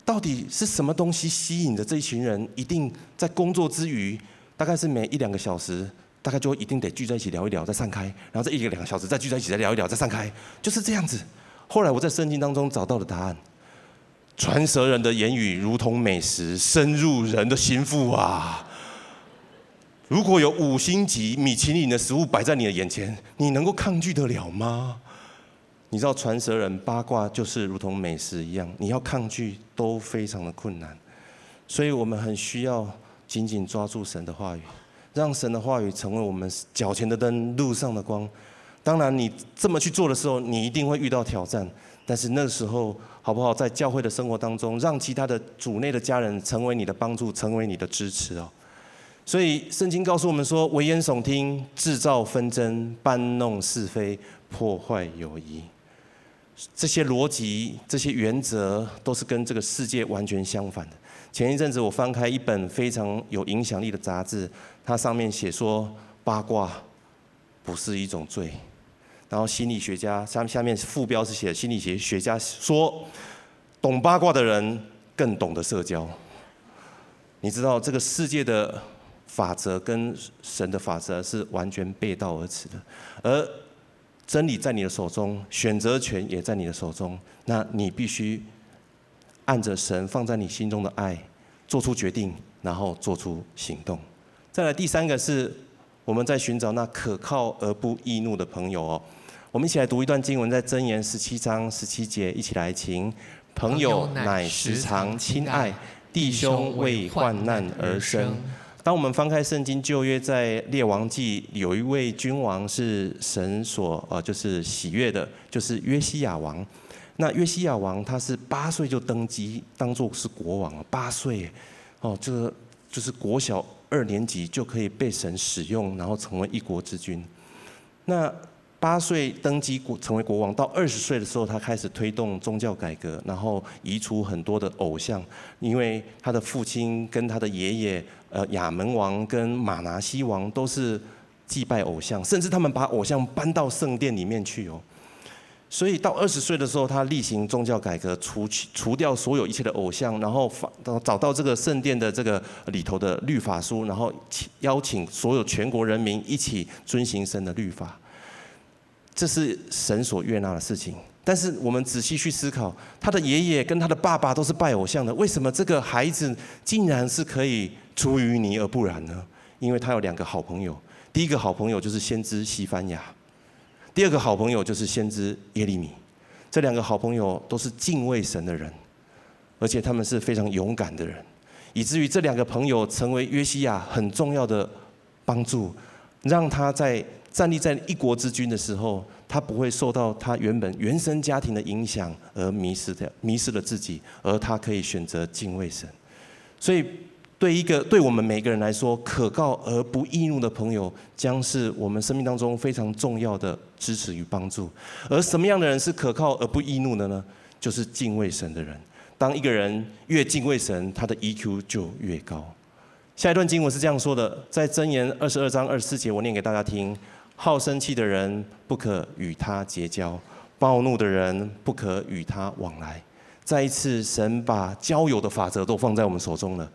[0.05, 4.19] 到底是什么东西吸引着这一群人，一定在工作之余，
[4.57, 11.19] 大概是每一两个小时，大概就一定得聚在一起聊一聊，再散开，然后这一个两个小时再聚在一起再聊一聊，再散开，就是这样子。
[11.69, 13.37] 后来我在圣经当中找到了答案，
[14.37, 18.69] 传舌人的言语如同美食，深入人的心腹啊。
[20.09, 25.01] 如果有五星级米其林的食物摆在你的眼前，你能够抗拒得了吗？
[25.89, 30.97] 你知道传舌人八卦就是如同美食一样，你要抗拒都非常的困难。
[31.67, 32.87] 所以我们很需要
[33.27, 34.61] 紧紧抓住神的话语，
[35.15, 38.29] 让神的话语成为我们脚前的灯，路上的光。
[38.83, 41.67] 当然，你这么去做的时候，你一定会遇到挑战。
[42.05, 43.55] 但是那时候，好不好？
[43.55, 48.47] 在教会的生活当中，让其他的主内的家人成为你的帮助，成为你的支持哦。
[49.27, 54.19] 所以圣经告诉我们说：危言耸听、制造纷争、搬弄是非、
[54.51, 55.63] 破坏友谊，
[56.77, 60.97] 这些逻辑、这些原则，都是跟这个世界完全相反的。
[61.33, 64.49] 前一阵子我翻开一本非常有影响力的杂志，
[64.85, 65.91] 它上面写说
[66.23, 66.71] 八卦
[67.65, 68.53] 不是一种罪。
[69.31, 73.03] 然后心理学家下下面副标是写心理学学家说，
[73.81, 74.79] 懂八卦的人
[75.17, 76.07] 更懂得社交。
[77.41, 78.83] 你知道这个世界的。
[79.35, 82.81] 法则跟神的法则是完全背道而驰的，
[83.21, 83.49] 而
[84.25, 88.41] 真理在你的手中，选择权也在你的手中，那你必须
[89.47, 91.19] 按着神放在你心中的爱
[91.67, 93.99] 做出决定，然后做出行动。
[94.53, 95.53] 再来第三个是
[96.05, 99.03] 我们在寻找那可靠而不易怒的朋友哦。
[99.51, 103.13] 我们一起来读一段经文，在箴言十七章十七节，一起来请。
[103.53, 105.75] 朋友乃时常亲爱，
[106.13, 108.37] 弟兄为患难而生。
[108.85, 116.65] 当我们翻开圣经旧约，在列王记有一位君王是神所呃就是喜悦的，就是约西亚王。
[117.17, 120.85] 那约西亚王他是八岁就登基，当做是国王。
[120.91, 121.51] 八岁，
[122.03, 122.53] 哦，这个
[122.91, 127.25] 就是国小二年级就可以被神使用，然后成为一国之君。
[128.05, 128.31] 那
[128.79, 135.25] 八岁登基国成为国王，到二十岁的时候，他开始推动宗教改革，然后移除很多的偶像，
[135.59, 138.05] 因为他的父亲跟他的爷爷。
[138.35, 141.01] 呃，亚门王跟玛拿西王都是
[141.47, 144.81] 祭拜偶像，甚至他们把偶像搬到圣殿里面去哦。
[145.71, 150.53] 所以到二十岁的时候，他例行宗教改革，除去除掉所有一切的偶像，然后
[151.05, 154.13] 找到这个圣殿的这个里头的律法书，然后
[154.61, 157.97] 邀请所有全国人民一起遵行神的律法。
[159.15, 160.97] 这是神所悦纳的事情。
[161.27, 169.25] 但是我们仔细去思考，他的爷爷跟他的爸爸都是拜偶像的，为什么这个孩子竟然是可以出淤泥而不染呢？
[169.59, 170.79] 因为他有两个好朋友，
[171.15, 173.03] 第一个好朋友就是先知西班牙，
[173.95, 175.93] 第二个好朋友就是先知耶利米。
[176.51, 178.71] 这两个好朋友都是敬畏神的人，
[179.59, 181.17] 而且他们是非常勇敢的人，
[181.73, 184.69] 以至于这两个朋友成为约西亚很重要的
[185.25, 185.75] 帮助，
[186.23, 189.03] 让他在站立在一国之君的时候。
[189.29, 195.89] 他不会受到他原本原生家庭的影响而迷失掉，迷失了自己，而他可以选择敬畏神。
[196.61, 196.85] 所以，
[197.39, 204.71] 对一个对我们每个人来说，可靠而不易怒的朋友，将是我们生命当中非常重要的支持与帮助。
[205.11, 207.23] 而什么样的人是可靠而不易怒的呢？
[207.61, 208.79] 就是敬畏神的人。
[209.19, 212.45] 当一个人越敬畏神，他的 EQ 就越高。
[213.17, 216.97] 下一段经文是这样说的，在箴言二十二章二十四节，我念给大家听。
[217.37, 220.19] 好生气的人不可与他结交，
[220.59, 223.03] 暴怒的人不可与他往来。
[223.45, 226.71] 再一次，神把交友的法则都放在我们手中了。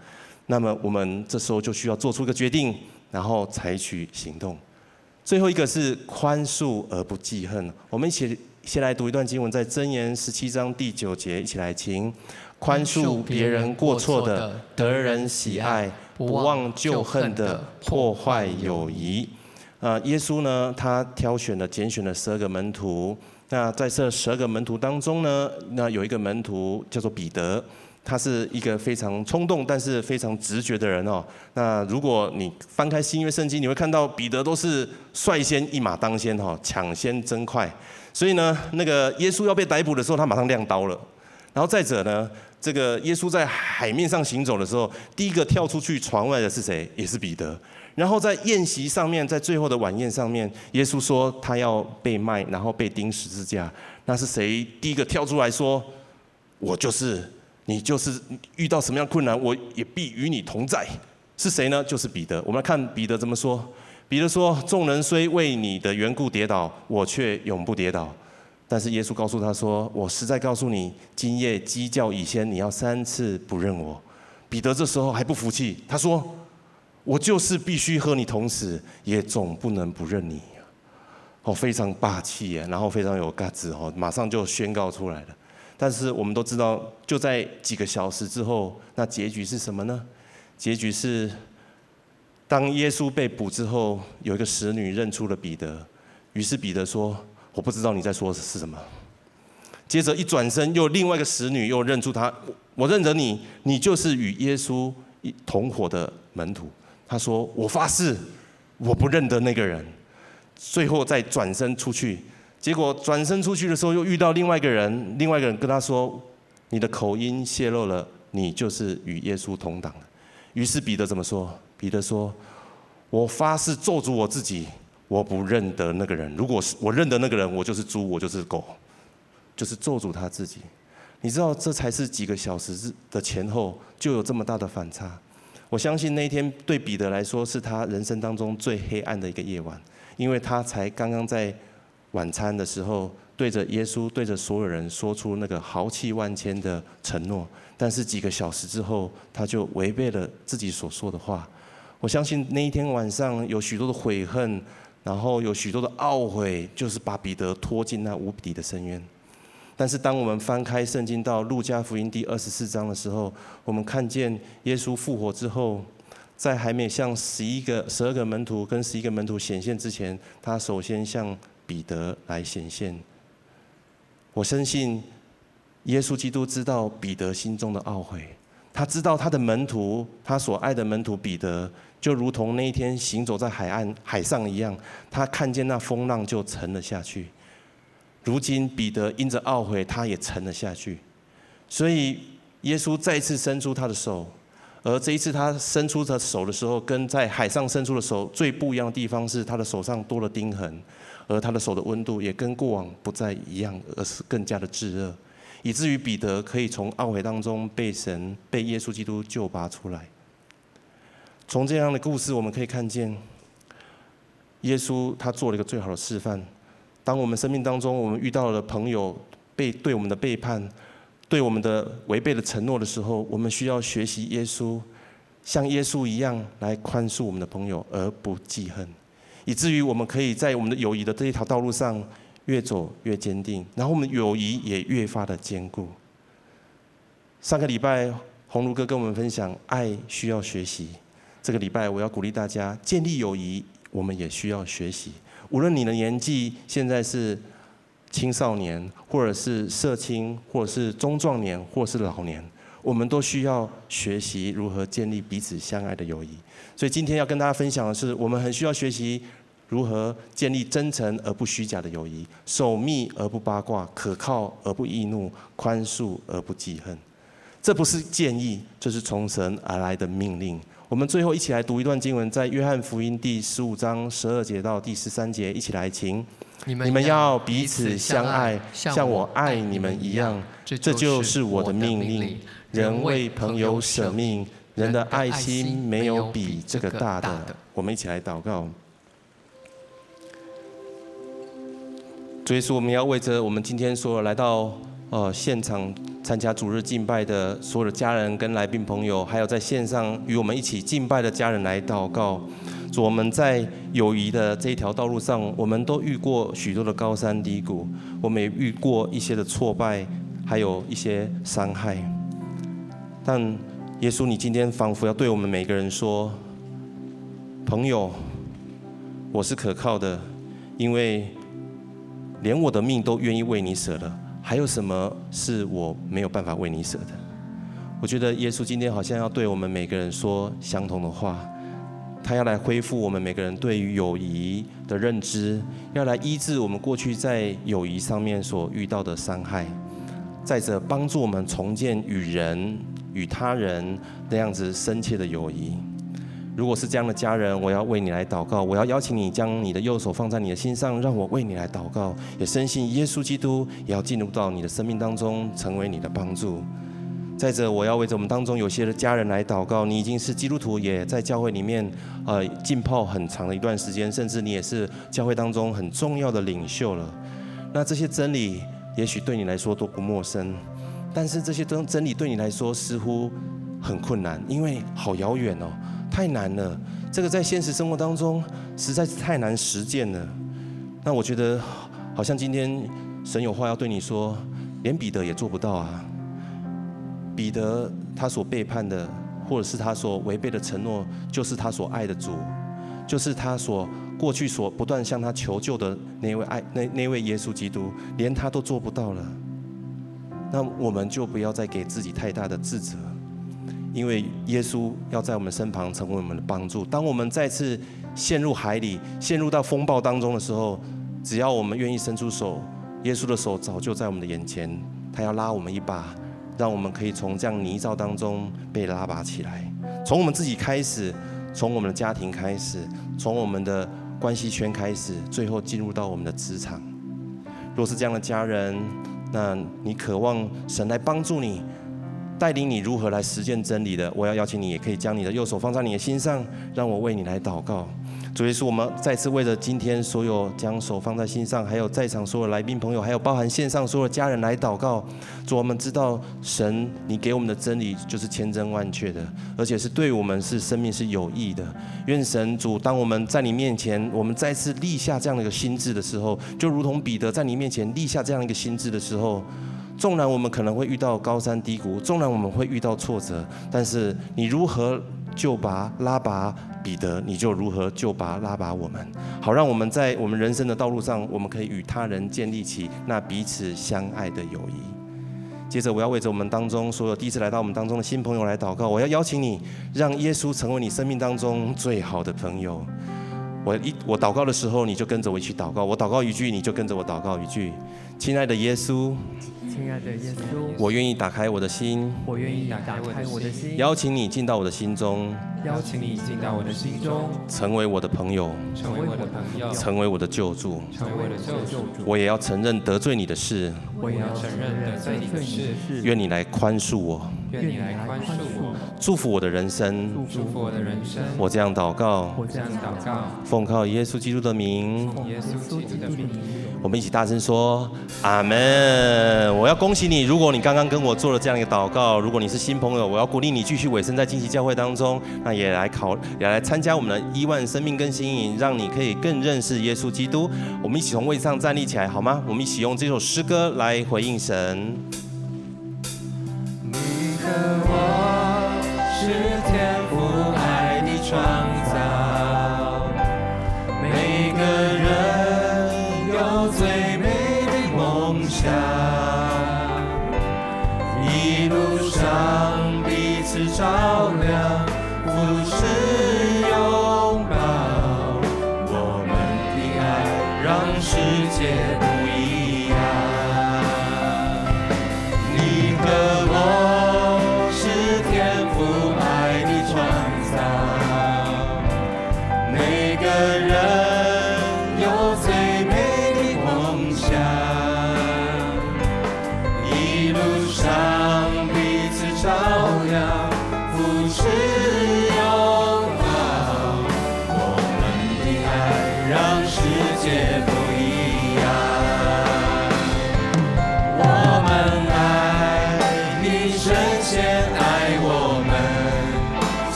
[0.45, 2.75] 那么，我们这时候就需要做出一个决定，
[3.09, 4.57] 然后采取行动。
[5.23, 7.71] 最后一个是宽恕而不记恨。
[7.89, 12.13] 我们一起先来读一段经文，在箴言十七章第九节，一起来听：
[12.59, 19.29] 宽恕别人过错的，得人喜爱；不忘旧恨的，破坏友谊。
[19.79, 23.17] 呃，耶稣呢，他挑选了、拣选了十二个门徒。
[23.49, 27.63] 那在这十二个门徒当中呢，那有一个门徒叫做彼得。
[28.05, 31.23] 他是一个非常冲动，但是非常直觉的人哦。
[31.53, 37.71] 那如果你翻开新约圣经，你会看到彼得都是率先一马当先哈，抢先真快。
[38.11, 40.99] 所以呢，那个耶稣要被逮捕的时候，他马上亮刀了。
[41.53, 42.27] 然后再者呢，
[42.59, 46.89] 这个耶稣在海面上行走的时候，第一个跳出去船外的是谁？
[46.95, 47.59] 也是彼得。
[47.99, 53.71] 然后在宴席上面，在最后的晚宴上面，耶稣说他要被卖，然后被钉十字架。
[54.05, 55.83] 那是谁第一个跳出来说
[56.59, 57.31] ：“我就是。”
[57.69, 58.19] 你就是
[58.55, 60.87] 遇到什么样困难，我也必与你同在。
[61.37, 61.83] 是谁呢？
[61.83, 62.41] 就是彼得。
[62.41, 63.63] 我们来看彼得怎么说。
[64.07, 68.11] 彼得说：“众人虽为你的缘故跌倒，我却永不跌倒。”
[68.67, 74.01] 但是耶稣告诉他说：“我实在告诉你，今夜鸡叫以先，你要三次不认我。”
[74.49, 76.27] 彼得这时候还不服气，他说
[77.03, 80.41] ：“我就是必须和你同死，也总不能不认你。”
[81.43, 85.27] 哦，非常霸气耶，然后非常有嘎子哦，马上就宣告出来了。
[85.77, 90.05] 但是我们都知道，就在几个小时之后，那结局是什么呢？
[90.57, 91.31] 结局是，
[92.45, 95.87] 当耶稣被捕之后，有一个使女认出了彼得，
[96.33, 97.17] 于是彼得说
[97.55, 98.77] ：“我不知道你在说的是什么。”
[99.87, 102.31] 接着一转身，又另外一个使女又认出他
[102.75, 106.69] ：“我认得你，你就是与耶稣一同伙的门徒。”
[107.09, 108.15] 他说：“我发誓，
[108.77, 109.83] 我不认得那个人。”
[110.55, 112.19] 最后再转身出去。
[112.59, 116.21] 结果转身出去的时候，又遇到另外一个人，另外一个人跟他说
[116.69, 119.91] ：“你的口音泄露了，你就是与耶稣同党。”
[120.53, 121.51] 于是彼得怎么说？
[121.77, 122.31] 彼得说
[123.09, 124.67] ：“我发誓咒诅我自己，
[125.07, 126.31] 我不认得那个人。
[126.35, 128.63] 如果是我认得那个人，我就是猪，我就是狗，
[129.55, 130.57] 就是咒诅他自己。”
[131.21, 135.19] 你知道，这才是几个小时的前后就有这么大的反差。
[135.69, 139.79] 我相信那一天对彼得来说，是他人生当中最黑暗的一个夜晚，
[140.17, 141.55] 因为他才刚刚在。
[142.13, 151.47] 晚餐的时候，对着耶稣，对着所有人说出那个豪气万千的承诺，但是几个小时之后，他就违背了自己所说的话。
[151.99, 154.59] 我相信那一天晚上有许多的悔恨，
[155.03, 158.99] 然后有许多的懊悔，就是把彼得拖进那无底的深渊。
[159.79, 165.81] 但是当我们翻开圣经到路加福音第二十四章的时候，我们看见耶稣复活之后，
[166.35, 171.33] 在还没向十一个、十二个门徒跟十一个门徒显现之前，他首先向
[171.65, 172.93] 彼得来显现，
[174.33, 175.01] 我深信
[175.83, 178.35] 耶稣基督知道彼得心中的懊悔，
[178.73, 184.77] 他知道他的门徒，他所爱的门徒彼得，就如同那一天行走在海岸海上一样，
[185.09, 187.27] 他看见那风浪就沉了下去。
[188.23, 190.99] 如今彼得因着懊悔，他也沉了下去。
[191.67, 192.19] 所以
[192.61, 194.29] 耶稣再次伸出他的手，
[194.83, 200.81] 而这一次他伸出的手的时候，跟在海上伸出的手最不一样的地方是，他的手上多了钉痕。
[201.31, 205.15] 而他的手的温度也跟过往不再一样，而是更加的炙热，
[205.61, 210.09] 以至于彼得可以从懊悔当中被神、被耶稣基督救拔出来。
[211.47, 213.15] 从这样的故事，我们可以看见，
[214.61, 216.43] 耶稣他做了一个最好的示范。
[217.03, 219.17] 当我们生命当中，我们遇到了朋友
[219.55, 220.67] 被对我们的背叛、
[221.27, 224.79] 对我们的违背的承诺的时候，我们需要学习耶稣，
[225.43, 228.87] 像耶稣一样来宽恕我们的朋友，而不记恨。
[229.45, 232.03] 以至于我们可以在我们的友谊的这一条道路上
[232.45, 235.87] 越走越坚定，然后我们友谊也越发的坚固。
[237.41, 238.13] 上个礼拜
[238.47, 240.89] 鸿儒哥跟我们分享，爱需要学习。
[241.41, 245.13] 这个礼拜我要鼓励大家，建立友谊，我们也需要学习。
[245.49, 247.37] 无论你的年纪现在是
[248.11, 252.43] 青少年，或者是社青，或者是中壮年，或者是老年，
[252.81, 256.29] 我们都需要学习如何建立彼此相爱的友谊。
[256.75, 259.21] 所以今天要跟大家分享的是，我们很需要学习。
[259.67, 262.25] 如何建立真诚而不虚假的友谊？
[262.43, 266.97] 守密而不八卦，可靠而不易怒，宽恕而不记恨。
[267.61, 270.59] 这不是建议，这是从神而来的命令。
[270.89, 276.25] 我们最后一起来读一段经文，在约翰福音第十五章十二节到第十三节，一起来请。
[276.65, 280.41] 你们要彼此相爱，像我爱你们一样。
[280.65, 282.39] 这就是我的命令。
[282.71, 287.55] 人为朋友舍命，人的爱心没有比这个大的。
[287.75, 288.67] 我们一起来祷告。
[292.47, 294.75] 所以说，我们要为着我们今天所来到
[295.09, 302.41] 呃现场参加主日敬拜的所有的家人跟来宾朋友，还有在线上与我们一起敬拜的家人来祷告。
[302.91, 307.87] 主，我们在友谊的这一条道路上，我们都遇过许多的高山低谷，
[308.19, 310.05] 我们也遇过一些的挫败，
[310.45, 311.97] 还有一些伤害。
[313.23, 313.39] 但
[313.99, 316.31] 耶稣，你今天仿佛要对我们每个人说
[317.63, 318.11] ：“朋友，
[319.31, 320.19] 我是可靠的，
[320.77, 321.27] 因为
[322.41, 324.19] 连我的命都愿意为你舍了，
[324.49, 327.13] 还有什么是我没有办法为你舍的？”
[328.01, 331.37] 我觉得耶稣今天好像要对我们每个人说相同的话。
[332.23, 335.61] 他要来恢复我们每个人对于友谊的认知，
[335.93, 339.67] 要来医治我们过去在友谊上面所遇到的伤害，
[340.43, 342.75] 再者帮助我们重建与人
[343.13, 343.99] 与他人
[344.31, 345.75] 那样子深切的友谊。
[346.55, 356.61] 如果是这样的家人，我要为你来祷告，我要邀请你将你的右手放在你的心上，让我为你来祷告，也深信耶稣基督也要进入到你的生命当中，成为你的帮助。
[357.37, 359.85] 再者，我要为着我们当中有些的家人来祷告。
[359.85, 361.89] 你已经是基督徒，也在教会里面，
[362.25, 367.13] 呃，浸泡很长的一段时间，甚至你也是教会当中很重要的领袖了。
[367.71, 368.61] 那这些真理，
[368.97, 370.53] 也许对你来说都不陌生，
[371.13, 373.31] 但是这些真真理对你来说似乎
[373.81, 375.71] 很困难，因为好遥远哦，
[376.09, 376.79] 太难了。
[377.11, 378.43] 这个在现实生活当中
[378.77, 380.27] 实在是太难实践了。
[381.03, 381.59] 那我觉得，
[382.13, 382.87] 好像今天
[383.23, 384.37] 神有话要对你说，
[384.83, 386.05] 连彼得也做不到啊。
[387.35, 389.09] 彼得他所背叛的，
[389.47, 392.31] 或者是他所违背的承诺，就是他所爱的主，
[393.07, 393.87] 就是他所
[394.19, 399.25] 过去所不断向他求救的那位爱那那位耶稣基督，连他都做不到了。
[400.51, 402.97] 那我们就不要再给自己太大的自责，
[403.99, 406.85] 因为耶稣要在我们身旁成为我们的帮助。
[406.85, 407.77] 当我们再次
[408.15, 410.79] 陷入海里，陷入到风暴当中的时候，
[411.21, 412.61] 只要我们愿意伸出手，
[413.03, 414.81] 耶稣的手早就在我们的眼前，
[415.11, 416.15] 他要拉我们一把。
[416.57, 419.69] 让我们可以从这样泥沼当中被拉拔起来，
[420.05, 421.13] 从我们自己开始，
[421.53, 422.79] 从我们的家庭开始，
[423.17, 423.89] 从我们的
[424.19, 426.81] 关系圈开始，最后进入到我们的职场。
[427.77, 428.77] 若是这样的家人，
[429.31, 431.61] 那你渴望神来帮助你，
[432.39, 437.87] 带领你如何来实践真理的，我要邀请你，也可以将你的右手放在你的心上，让我为你来祷告。
[438.33, 445.03] 主耶稣，我们再次为了今天所有将手放在心上，还有在场所有来宾朋友，还有包含线上所有家人来祷告。
[445.45, 449.27] 主，我们知道神你给我们的真理就是千真万确的，
[449.57, 451.65] 而且是对我们是生命是有益的。
[452.05, 459.43] 愿神主，当我们在你面前，我们再次立下这样的一个心志的时候，就如同彼得在你面前立下这样一个心志的时候，
[459.99, 464.99] 纵然我们可能会遇到高山低谷，纵然我们会遇到挫折，但是你如何
[465.35, 469.05] 救拔拉拔彼得，你就如何救拔拉拔我们，
[469.41, 474.79] 好让我们在我们人生的道路上，我们可以与他人建立起那彼此相爱的友谊。
[475.69, 478.87] 接着，我要为着我们当中所有第一次来到我们当中的新朋友来祷告。
[478.87, 479.59] 我要邀请你，
[479.93, 482.81] 让耶稣成为你生命当中最好的朋友。
[483.65, 485.83] 我一我祷告的时候，你就跟着我一起祷告。
[485.83, 487.73] 我祷告一句，你就跟着我祷告一句。
[488.17, 489.13] 亲爱的耶稣。
[489.69, 492.99] 亲爱的耶稣，我愿意打开我的心，我愿意打开
[493.31, 502.03] 我的心，邀请你进到我的心中，邀请你进到我的心中，成为我的朋友，成为我的朋友，成为我的救助，成为我的救助。
[502.03, 506.01] 我也要承认得罪你的事，我也要承认得罪你的事。
[506.03, 508.23] 愿你来宽恕我，愿你来宽恕
[508.61, 511.23] 我，祝福我的人生，祝福我的人生。
[511.37, 516.29] 我这样祷告，我这样祷告，奉靠耶稣基督的名，耶稣基督的名。
[516.81, 517.89] 我们一起大声说
[518.21, 519.57] 阿门！
[519.57, 530.49] 我要恭喜你，如果你刚刚跟我做了这样一个祷告，如果你是新朋友，我要鼓励你继续委身在惊奇教会当中，那也来考，也来参加我们的亿万生命更新营，让你可以更认识耶稣基督。
[530.83, 532.43] 我们一起从位置上站立起来，好吗？
[532.47, 534.95] 我们一起用这首诗歌来回应神。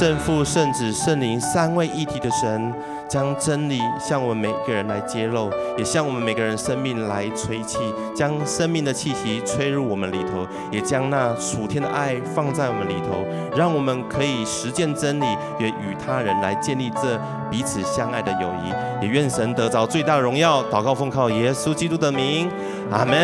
[0.00, 2.72] 圣父、圣子、圣灵三位一体的神，
[3.06, 7.76] 将真理向我们每个人来揭露，也向我们每个人生命来吹气，
[8.16, 15.26] 将生命的气息吹入我们里头，也将那属天的爱放在我们里头，让我们可以实践真理，
[15.58, 17.20] 也与他人来建立这
[17.50, 19.04] 彼此相爱的友谊。
[19.04, 20.64] 也愿神得着最大的荣耀。
[20.70, 22.50] 祷告奉靠耶稣基督的名，
[22.90, 23.18] 阿门。